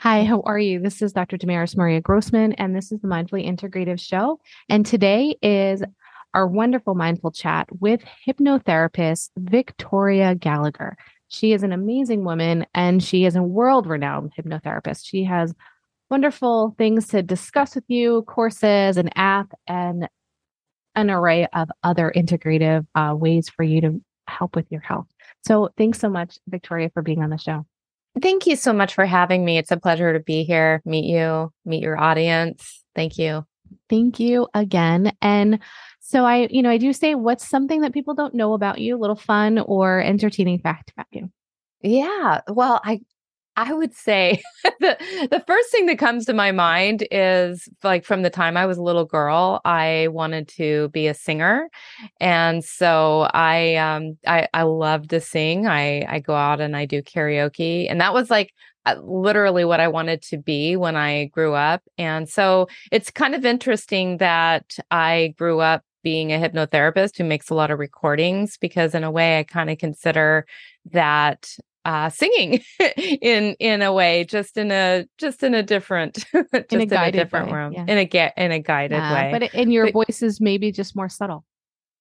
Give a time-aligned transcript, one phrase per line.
[0.00, 0.80] Hi, how are you?
[0.80, 1.36] This is Dr.
[1.36, 4.40] Damaris Maria Grossman, and this is the Mindfully Integrative Show.
[4.66, 5.82] And today is
[6.32, 10.96] our wonderful mindful chat with hypnotherapist Victoria Gallagher.
[11.28, 15.02] She is an amazing woman and she is a world renowned hypnotherapist.
[15.04, 15.52] She has
[16.08, 20.08] wonderful things to discuss with you, courses, an app, and
[20.94, 25.08] an array of other integrative uh, ways for you to help with your health.
[25.46, 27.66] So, thanks so much, Victoria, for being on the show.
[28.20, 29.58] Thank you so much for having me.
[29.58, 32.82] It's a pleasure to be here, meet you, meet your audience.
[32.94, 33.46] Thank you.
[33.88, 35.12] Thank you again.
[35.22, 35.60] And
[36.00, 38.96] so I, you know, I do say what's something that people don't know about you,
[38.96, 41.30] a little fun or entertaining fact about you.
[41.82, 42.40] Yeah.
[42.48, 43.00] Well, I
[43.60, 44.42] I would say
[44.80, 44.96] the
[45.30, 48.78] the first thing that comes to my mind is like from the time I was
[48.78, 51.68] a little girl, I wanted to be a singer,
[52.20, 55.66] and so I um I I love to sing.
[55.66, 58.54] I I go out and I do karaoke, and that was like
[58.86, 61.82] uh, literally what I wanted to be when I grew up.
[61.98, 67.50] And so it's kind of interesting that I grew up being a hypnotherapist who makes
[67.50, 70.46] a lot of recordings because in a way I kind of consider
[70.92, 71.50] that
[71.84, 72.60] uh, singing
[72.96, 76.92] in in a way, just in a just in a different, just in a, in
[76.92, 77.84] a different way, room, yeah.
[77.86, 79.38] in a get in a guided yeah, way.
[79.38, 81.44] But in your but, voice is maybe just more subtle.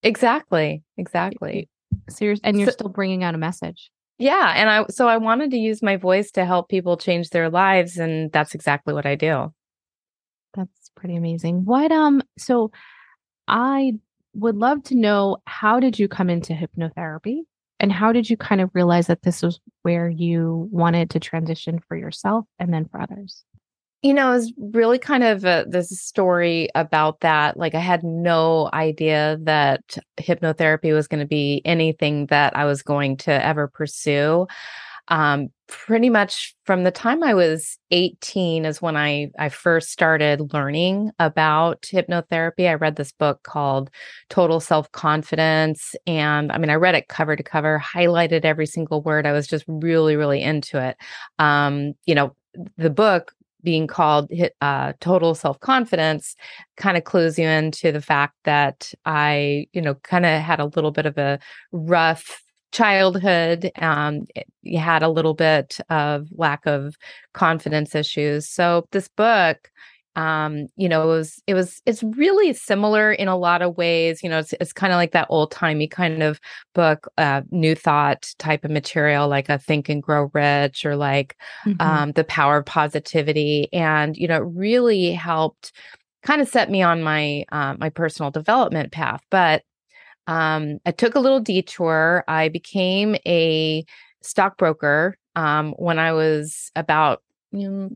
[0.03, 1.69] Exactly, exactly.
[2.09, 3.91] So you're, and you're so, still bringing out a message.
[4.17, 7.49] Yeah, and I so I wanted to use my voice to help people change their
[7.49, 9.53] lives, and that's exactly what I do.
[10.55, 11.65] That's pretty amazing.
[11.65, 12.21] What um?
[12.37, 12.71] So
[13.47, 13.93] I
[14.33, 17.41] would love to know how did you come into hypnotherapy?
[17.79, 21.79] And how did you kind of realize that this was where you wanted to transition
[21.87, 23.43] for yourself and then for others?
[24.01, 27.57] You know, it was really kind of a, this story about that.
[27.57, 32.81] Like, I had no idea that hypnotherapy was going to be anything that I was
[32.81, 34.47] going to ever pursue
[35.09, 40.53] um, pretty much from the time I was 18 is when I, I first started
[40.53, 42.69] learning about hypnotherapy.
[42.69, 43.89] I read this book called
[44.29, 45.95] Total Self Confidence.
[46.07, 49.25] And I mean, I read it cover to cover, highlighted every single word.
[49.25, 50.97] I was just really, really into it.
[51.37, 52.35] Um, you know,
[52.77, 53.33] the book
[53.63, 54.31] being called
[54.61, 56.35] uh, total self confidence
[56.77, 60.65] kind of clues you into the fact that I, you know, kind of had a
[60.65, 61.39] little bit of a
[61.71, 62.41] rough
[62.71, 64.25] childhood um,
[64.61, 66.95] you had a little bit of lack of
[67.33, 69.69] confidence issues so this book
[70.15, 74.21] um, you know, it was it was it's really similar in a lot of ways.
[74.21, 76.41] You know, it's it's kind of like that old timey kind of
[76.73, 81.37] book, uh, new thought type of material, like a Think and Grow Rich or like
[81.65, 81.79] mm-hmm.
[81.79, 85.71] um, the Power of Positivity, and you know, it really helped
[86.23, 89.21] kind of set me on my uh, my personal development path.
[89.29, 89.63] But
[90.29, 92.23] um, I took a little detour.
[92.27, 93.83] I became a
[94.21, 97.89] stockbroker um, when I was about you know,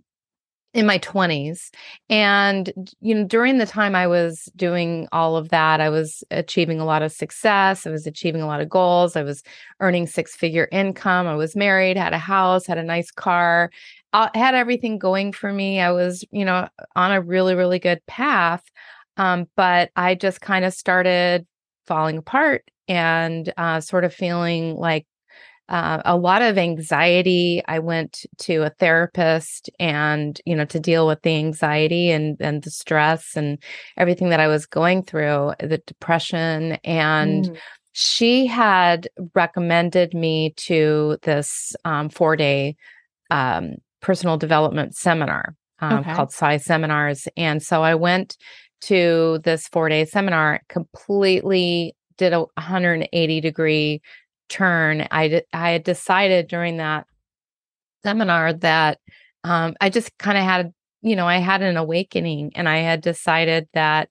[0.73, 1.69] in my 20s
[2.09, 6.79] and you know during the time i was doing all of that i was achieving
[6.79, 9.43] a lot of success i was achieving a lot of goals i was
[9.81, 13.69] earning six figure income i was married had a house had a nice car
[14.13, 17.77] I uh, had everything going for me i was you know on a really really
[17.77, 18.63] good path
[19.17, 21.45] um, but i just kind of started
[21.85, 25.05] falling apart and uh, sort of feeling like
[25.69, 27.61] uh, a lot of anxiety.
[27.67, 32.61] I went to a therapist and, you know, to deal with the anxiety and, and
[32.63, 33.57] the stress and
[33.97, 36.73] everything that I was going through, the depression.
[36.83, 37.57] And mm.
[37.93, 42.75] she had recommended me to this um, four day
[43.31, 46.13] um, personal development seminar um, okay.
[46.13, 47.27] called Psi Seminars.
[47.37, 48.37] And so I went
[48.87, 54.01] to this four day seminar, completely did a 180 degree
[54.49, 55.07] turn.
[55.11, 57.07] I, I had decided during that
[58.03, 58.99] seminar that
[59.43, 63.01] um, I just kind of had, you know, I had an awakening and I had
[63.01, 64.09] decided that,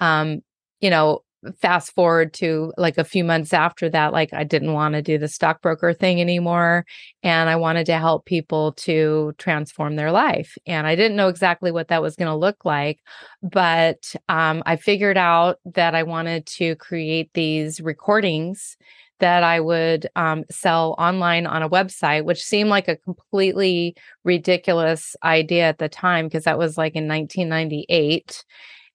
[0.00, 0.42] um,
[0.80, 1.22] you know,
[1.60, 5.18] fast forward to like a few months after that, like I didn't want to do
[5.18, 6.84] the stockbroker thing anymore.
[7.22, 10.56] And I wanted to help people to transform their life.
[10.66, 13.00] And I didn't know exactly what that was going to look like.
[13.42, 18.76] But um, I figured out that I wanted to create these recordings
[19.22, 23.94] that I would um, sell online on a website, which seemed like a completely
[24.24, 28.44] ridiculous idea at the time because that was like in 1998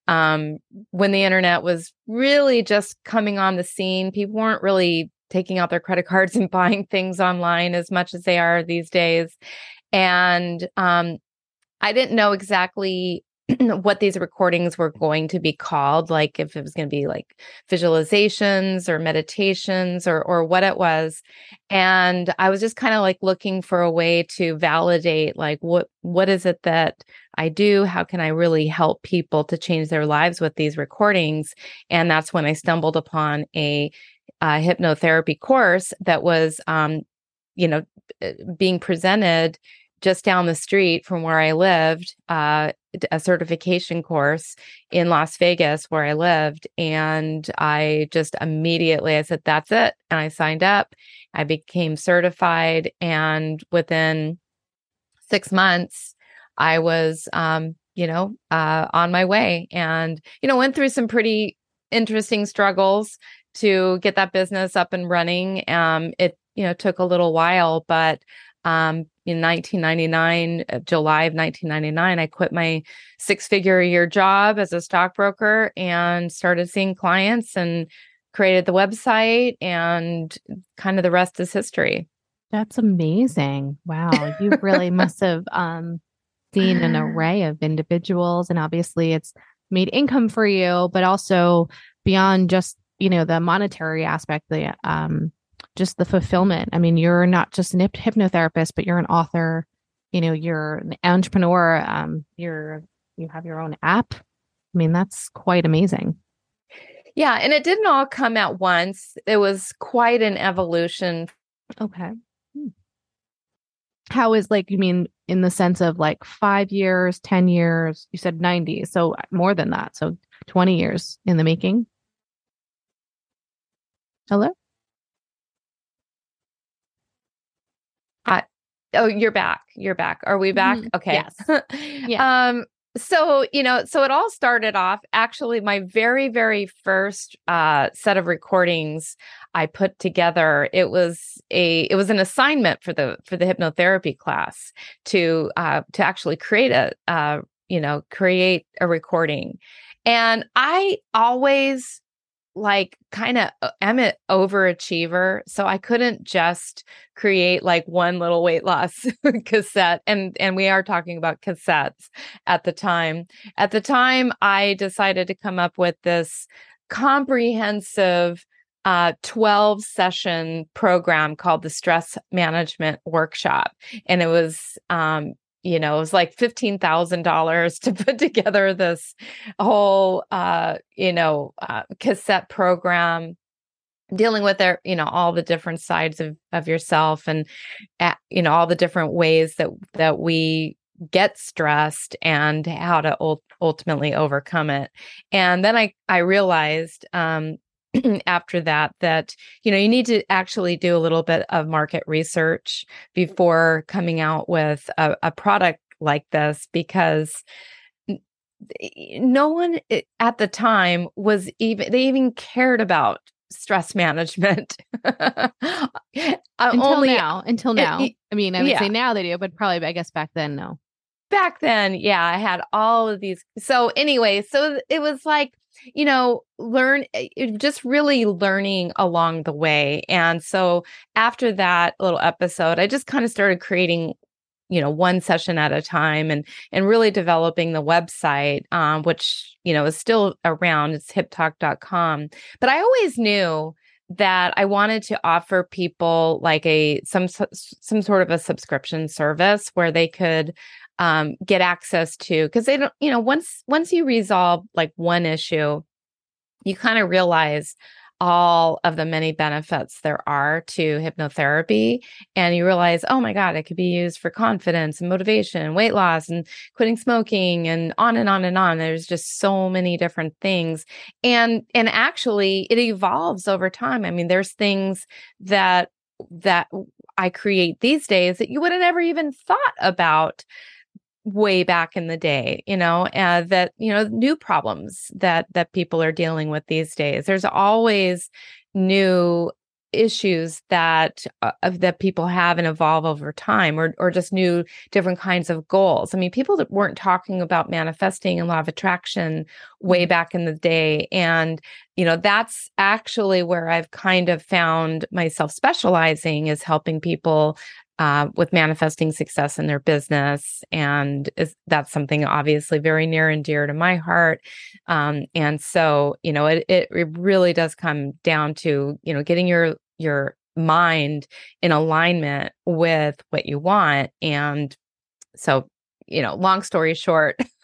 [0.07, 0.57] um,
[0.92, 4.12] when the internet was really just coming on the scene.
[4.12, 8.24] People weren't really taking out their credit cards and buying things online as much as
[8.24, 9.36] they are these days.
[9.92, 11.18] And um,
[11.81, 13.24] I didn't know exactly
[13.59, 17.07] what these recordings were going to be called, like if it was going to be
[17.07, 17.39] like
[17.69, 21.21] visualizations or meditations or or what it was.
[21.69, 25.88] And I was just kind of like looking for a way to validate like what
[26.01, 27.03] what is it that
[27.38, 27.86] I do?
[27.86, 31.54] How can I really help people to change their lives with these recordings?
[31.89, 33.92] And that's when I stumbled upon a,
[34.42, 37.04] a hypnotherapy course that was um,
[37.57, 37.84] you know,
[38.22, 39.60] eh, being presented
[40.01, 42.72] just down the street from where I lived, uh,
[43.12, 44.56] a certification course
[44.92, 46.68] in Las Vegas where I lived.
[46.78, 49.95] And I just immediately I said, that's it.
[50.10, 50.95] And I signed up.
[51.34, 52.92] I became certified.
[53.01, 54.38] And within
[55.30, 56.16] six months,
[56.57, 61.07] I was, um, you know, uh, on my way and, you know, went through some
[61.07, 61.57] pretty
[61.92, 63.18] interesting struggles
[63.56, 65.63] to get that business up and running.
[65.68, 68.21] Um, it, you know, took a little while, but
[68.65, 72.83] um, in 1999, uh, July of 1999, I quit my
[73.18, 77.88] six figure a year job as a stockbroker and started seeing clients and
[78.33, 80.38] created the website and
[80.75, 82.07] kind of the rest is history.
[82.51, 83.77] That's amazing.
[83.86, 84.36] Wow.
[84.39, 86.01] You really must have um,
[86.54, 89.34] seen an array of individuals and obviously it's
[89.70, 91.68] made income for you, but also
[92.06, 95.32] beyond just, you know, the monetary aspect, the um,
[95.76, 96.70] just the fulfillment.
[96.74, 99.66] I mean, you're not just an hypnotherapist, but you're an author.
[100.12, 101.84] You know, you're an entrepreneur.
[101.86, 102.84] Um, you're
[103.18, 104.14] you have your own app.
[104.14, 106.18] I mean, that's quite amazing.
[107.16, 109.18] Yeah, and it didn't all come at once.
[109.26, 111.28] It was quite an evolution.
[111.82, 112.12] Okay.
[114.09, 118.19] How is like you mean in the sense of like 5 years, 10 years, you
[118.19, 119.95] said 90, so more than that.
[119.95, 120.18] So
[120.48, 121.88] 20 years in the making.
[124.30, 124.50] Hello?
[128.94, 130.88] oh you're back you're back are we back mm-hmm.
[130.94, 131.62] okay yes
[132.07, 132.50] yeah.
[132.50, 132.65] um
[132.98, 138.18] so you know so it all started off actually my very very first uh set
[138.18, 139.16] of recordings
[139.54, 144.18] i put together it was a it was an assignment for the for the hypnotherapy
[144.18, 144.74] class
[145.06, 147.40] to uh to actually create a uh
[147.70, 149.58] you know create a recording.
[150.06, 152.02] And i always
[152.57, 153.51] like kind of
[153.81, 156.83] I'm an overachiever, so I couldn't just
[157.15, 159.06] create like one little weight loss
[159.45, 162.09] cassette and and we are talking about cassettes
[162.45, 163.27] at the time.
[163.57, 166.48] At the time I decided to come up with this
[166.89, 168.45] comprehensive
[168.86, 173.71] uh, 12 session program called the stress management workshop
[174.06, 175.33] and it was um,
[175.68, 179.14] you know, it was like $15,000 to put together this
[179.60, 183.36] whole, uh, you know, uh, cassette program
[184.16, 187.46] dealing with their, you know, all the different sides of, of yourself and,
[188.00, 190.77] uh, you know, all the different ways that, that we
[191.12, 194.89] get stressed and how to ul- ultimately overcome it.
[195.34, 197.58] And then I, I realized, um,
[198.27, 202.04] after that that you know you need to actually do a little bit of market
[202.08, 207.44] research before coming out with a, a product like this because
[209.20, 213.20] no one eh, at the time was even they even cared about
[213.51, 214.77] stress management.
[216.60, 218.01] Uh, until only, now until now.
[218.01, 218.80] it, i mean i would yeah.
[218.80, 220.80] say now they do but probably i guess back then no.
[221.30, 225.54] Back then yeah i had all of these so anyway so it was like
[225.93, 230.03] you know, learn eh, just really learning along the way.
[230.10, 230.84] And so
[231.15, 234.13] after that little episode, I just kind of started creating
[234.69, 239.55] you know one session at a time and and really developing the website um, which
[239.63, 242.27] you know is still around it's hiptalk.com
[242.60, 243.74] but i always knew
[244.10, 249.69] that i wanted to offer people like a some some sort of a subscription service
[249.74, 250.53] where they could
[251.00, 255.25] um, get access to because they don't you know once once you resolve like one
[255.25, 255.82] issue
[256.66, 257.75] you kind of realize
[258.20, 262.00] all of the many benefits there are to hypnotherapy
[262.36, 265.75] and you realize oh my god it could be used for confidence and motivation and
[265.75, 268.80] weight loss and quitting smoking and on and on and on.
[268.80, 270.84] There's just so many different things
[271.24, 274.04] and and actually it evolves over time.
[274.04, 275.06] I mean there's things
[275.42, 275.92] that
[276.32, 276.68] that
[277.20, 280.44] i create these days that you would have never even thought about
[281.34, 285.74] way back in the day you know uh, that you know new problems that that
[285.74, 288.29] people are dealing with these days there's always
[288.74, 289.51] new
[289.93, 295.19] issues that uh, that people have and evolve over time or or just new different
[295.19, 299.46] kinds of goals i mean people that weren't talking about manifesting and law of attraction
[299.81, 300.10] way mm-hmm.
[300.10, 301.62] back in the day and
[301.96, 307.57] you know that's actually where i've kind of found myself specializing is helping people
[308.00, 310.63] uh, with manifesting success in their business.
[310.72, 314.42] And is, that's something obviously very near and dear to my heart.
[314.88, 319.24] Um, and so, you know, it, it, it really does come down to, you know,
[319.24, 321.27] getting your, your mind
[321.62, 324.12] in alignment with what you want.
[324.22, 324.75] And
[325.36, 325.68] so
[326.08, 327.36] you know, long story short,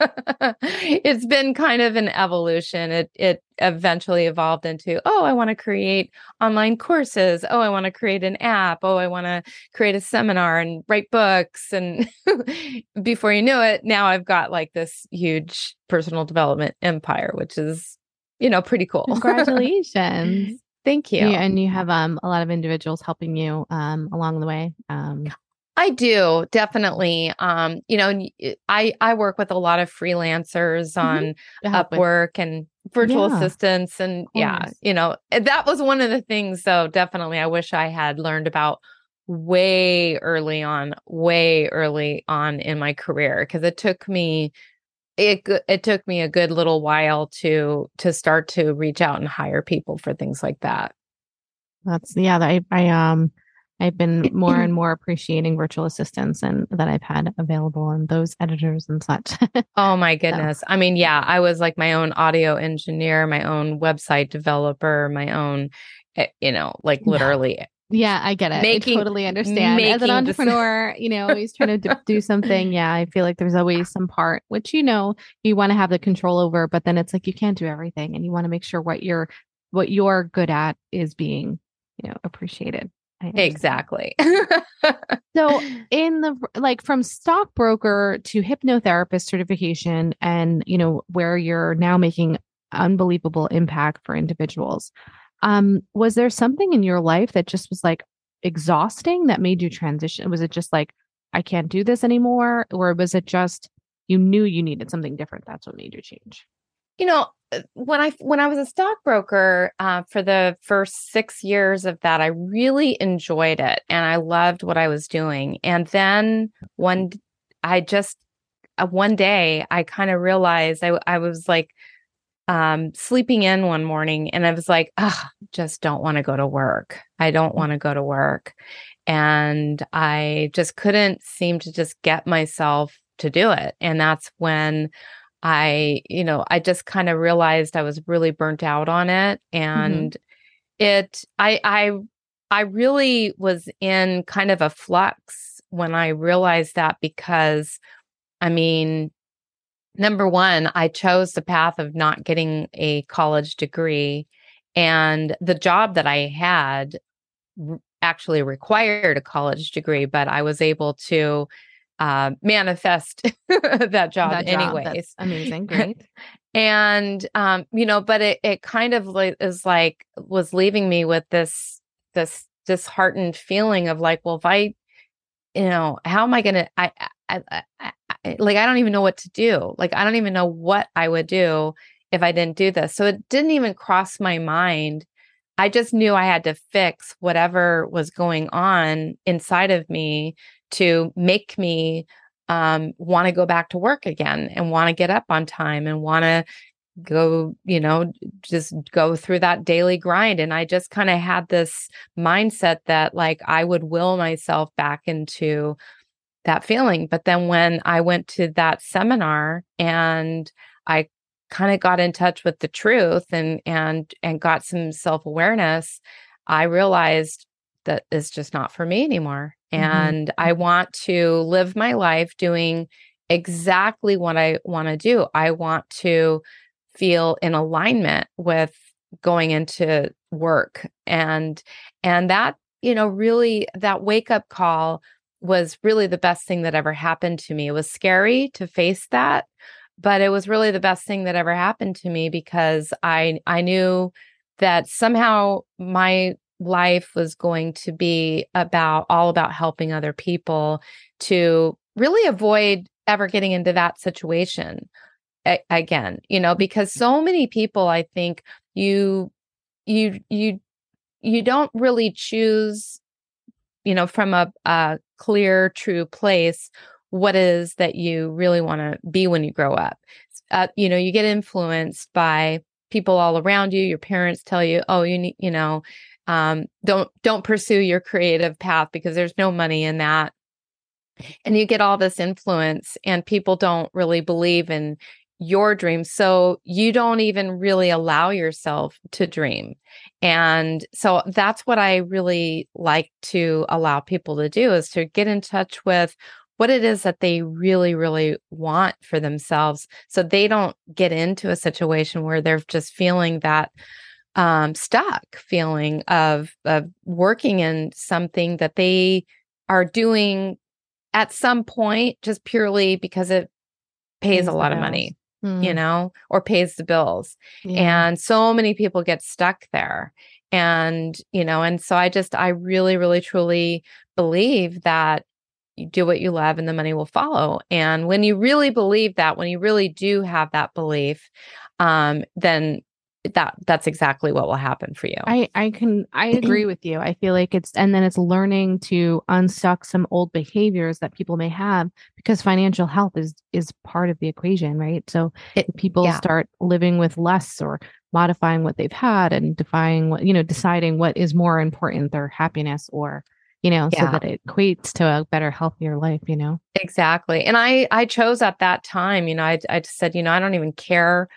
[0.61, 2.91] it's been kind of an evolution.
[2.91, 7.45] It it eventually evolved into, oh, I want to create online courses.
[7.49, 8.79] Oh, I want to create an app.
[8.83, 11.71] Oh, I want to create a seminar and write books.
[11.71, 12.09] And
[13.01, 17.97] before you know it, now I've got like this huge personal development empire, which is,
[18.39, 19.05] you know, pretty cool.
[19.07, 20.59] Congratulations.
[20.85, 21.29] Thank you.
[21.29, 24.73] Yeah, and you have um, a lot of individuals helping you um, along the way.
[24.89, 25.27] Um,
[25.75, 27.33] I do definitely.
[27.39, 28.27] Um, you know,
[28.69, 31.73] I I work with a lot of freelancers on mm-hmm.
[31.73, 33.37] Upwork and virtual yeah.
[33.37, 36.61] assistants, and yeah, you know, eh, that was one of the things.
[36.63, 38.79] So definitely, I wish I had learned about
[39.25, 44.51] way early on, way early on in my career because it took me
[45.17, 49.27] it it took me a good little while to to start to reach out and
[49.27, 50.93] hire people for things like that.
[51.85, 52.37] That's yeah.
[52.39, 53.31] I I um
[53.83, 58.33] I've been more and more appreciating virtual assistants and that I've had available and those
[58.39, 59.33] editors and such.
[59.75, 60.61] oh my goodness.
[60.61, 60.67] So.
[60.69, 65.33] I mean, yeah, I was like my own audio engineer, my own website developer, my
[65.33, 65.69] own,
[66.15, 67.59] eh, you know, like literally.
[67.89, 68.61] Yeah, I get it.
[68.61, 69.81] Making, I totally understand.
[69.81, 72.71] As an entrepreneur, you know, always trying to do something.
[72.71, 75.89] Yeah, I feel like there's always some part which you know you want to have
[75.89, 78.49] the control over, but then it's like you can't do everything, and you want to
[78.49, 79.27] make sure what you're
[79.71, 81.59] what you're good at is being,
[82.01, 82.89] you know, appreciated.
[83.35, 84.15] Exactly.
[85.35, 85.61] so,
[85.91, 92.37] in the like from stockbroker to hypnotherapist certification, and you know, where you're now making
[92.71, 94.91] unbelievable impact for individuals,
[95.41, 98.03] um, was there something in your life that just was like
[98.43, 100.29] exhausting that made you transition?
[100.29, 100.93] Was it just like,
[101.33, 102.67] I can't do this anymore?
[102.73, 103.69] Or was it just
[104.07, 105.45] you knew you needed something different?
[105.47, 106.45] That's what made you change?
[106.97, 111.43] You know, uh, when I when I was a stockbroker uh, for the first six
[111.43, 115.59] years of that, I really enjoyed it and I loved what I was doing.
[115.63, 117.11] And then one,
[117.63, 118.17] I just
[118.77, 121.69] uh, one day I kind of realized I I was like
[122.47, 126.35] um, sleeping in one morning and I was like, oh, just don't want to go
[126.35, 126.99] to work.
[127.19, 127.57] I don't mm.
[127.57, 128.53] want to go to work.
[129.07, 133.75] And I just couldn't seem to just get myself to do it.
[133.79, 134.89] And that's when
[135.43, 139.41] I, you know, I just kind of realized I was really burnt out on it
[139.53, 139.63] mm-hmm.
[139.63, 140.83] and mm-hmm.
[140.85, 141.91] it I I
[142.49, 147.79] I really was in kind of a flux when I realized that because
[148.39, 149.11] I mean
[149.95, 154.27] number 1 I chose the path of not getting a college degree
[154.75, 156.97] and the job that I had
[158.01, 161.47] actually required a college degree but I was able to
[161.99, 164.85] uh, manifest that job that anyways.
[164.85, 165.05] Job.
[165.19, 165.65] Amazing.
[165.67, 166.01] Great.
[166.53, 171.05] and um, you know, but it it kind of like is like was leaving me
[171.05, 171.81] with this
[172.13, 174.73] this disheartened feeling of like, well, if I,
[175.53, 176.91] you know, how am I gonna I,
[177.29, 177.91] I, I, I
[178.39, 179.75] like I don't even know what to do.
[179.77, 181.73] Like I don't even know what I would do
[182.11, 182.95] if I didn't do this.
[182.95, 185.05] So it didn't even cross my mind.
[185.57, 190.35] I just knew I had to fix whatever was going on inside of me
[190.73, 192.05] to make me
[192.49, 195.87] um, want to go back to work again and want to get up on time
[195.87, 196.43] and want to
[197.01, 198.11] go, you know,
[198.41, 200.39] just go through that daily grind.
[200.39, 205.01] And I just kind of had this mindset that like I would will myself back
[205.05, 205.75] into
[206.45, 207.07] that feeling.
[207.07, 210.51] But then when I went to that seminar and
[210.85, 211.07] I
[211.49, 216.01] kind of got in touch with the truth and and and got some self-awareness,
[216.47, 217.45] I realized
[217.85, 219.55] that it's just not for me anymore.
[219.73, 219.83] Mm-hmm.
[219.83, 220.61] And I mm-hmm.
[220.61, 222.87] want to live my life doing
[223.29, 225.27] exactly what I want to do.
[225.33, 226.41] I want to
[226.95, 228.75] feel in alignment with
[229.21, 231.61] going into work and
[232.03, 235.01] and that you know really that wake up call
[235.41, 239.07] was really the best thing that ever happened to me it was scary to face
[239.11, 239.45] that
[239.99, 243.61] but it was really the best thing that ever happened to me because i i
[243.61, 244.11] knew
[244.57, 250.81] that somehow my life was going to be about all about helping other people
[251.19, 254.89] to really avoid ever getting into that situation
[255.45, 258.43] a- again you know because so many people i think
[258.73, 259.31] you
[259.85, 260.59] you you
[261.21, 262.99] you don't really choose
[263.83, 266.69] you know from a, a clear true place
[267.09, 269.99] what is that you really want to be when you grow up.
[270.49, 274.81] Uh, you know you get influenced by people all around you your parents tell you
[274.89, 275.81] oh you need you know
[276.27, 280.33] um, don't don't pursue your creative path because there's no money in that.
[281.45, 284.97] And you get all this influence and people don't really believe in
[285.39, 286.11] your dreams.
[286.11, 289.75] So you don't even really allow yourself to dream.
[290.21, 295.27] And so that's what i really like to allow people to do is to get
[295.27, 296.15] in touch with
[296.57, 301.49] what it is that they really really want for themselves so they don't get into
[301.49, 303.71] a situation where they're just feeling that
[304.35, 309.25] um, stuck feeling of of working in something that they
[309.69, 310.57] are doing
[311.13, 313.49] at some point just purely because it
[314.21, 315.63] pays, a lot of money mm.
[315.63, 318.07] you know or pays the bills yeah.
[318.07, 320.13] and so many people get stuck there
[320.51, 323.83] and you know and so i just i really really truly
[324.15, 325.25] believe that
[325.75, 329.15] you do what you love and the money will follow and when you really believe
[329.15, 331.29] that when you really do have that belief
[331.79, 332.81] um then
[333.33, 335.17] that that's exactly what will happen for you.
[335.25, 336.99] I I can I agree with you.
[336.99, 341.37] I feel like it's and then it's learning to unstuck some old behaviors that people
[341.37, 345.09] may have because financial health is is part of the equation, right?
[345.09, 346.17] So it, people yeah.
[346.17, 347.79] start living with less or
[348.11, 352.27] modifying what they've had and defining what you know deciding what is more important their
[352.27, 353.23] happiness or
[353.63, 354.05] you know yeah.
[354.05, 358.05] so that it equates to a better healthier life you know exactly and i i
[358.05, 360.71] chose at that time you know i i just said you know i don't even
[360.73, 361.27] care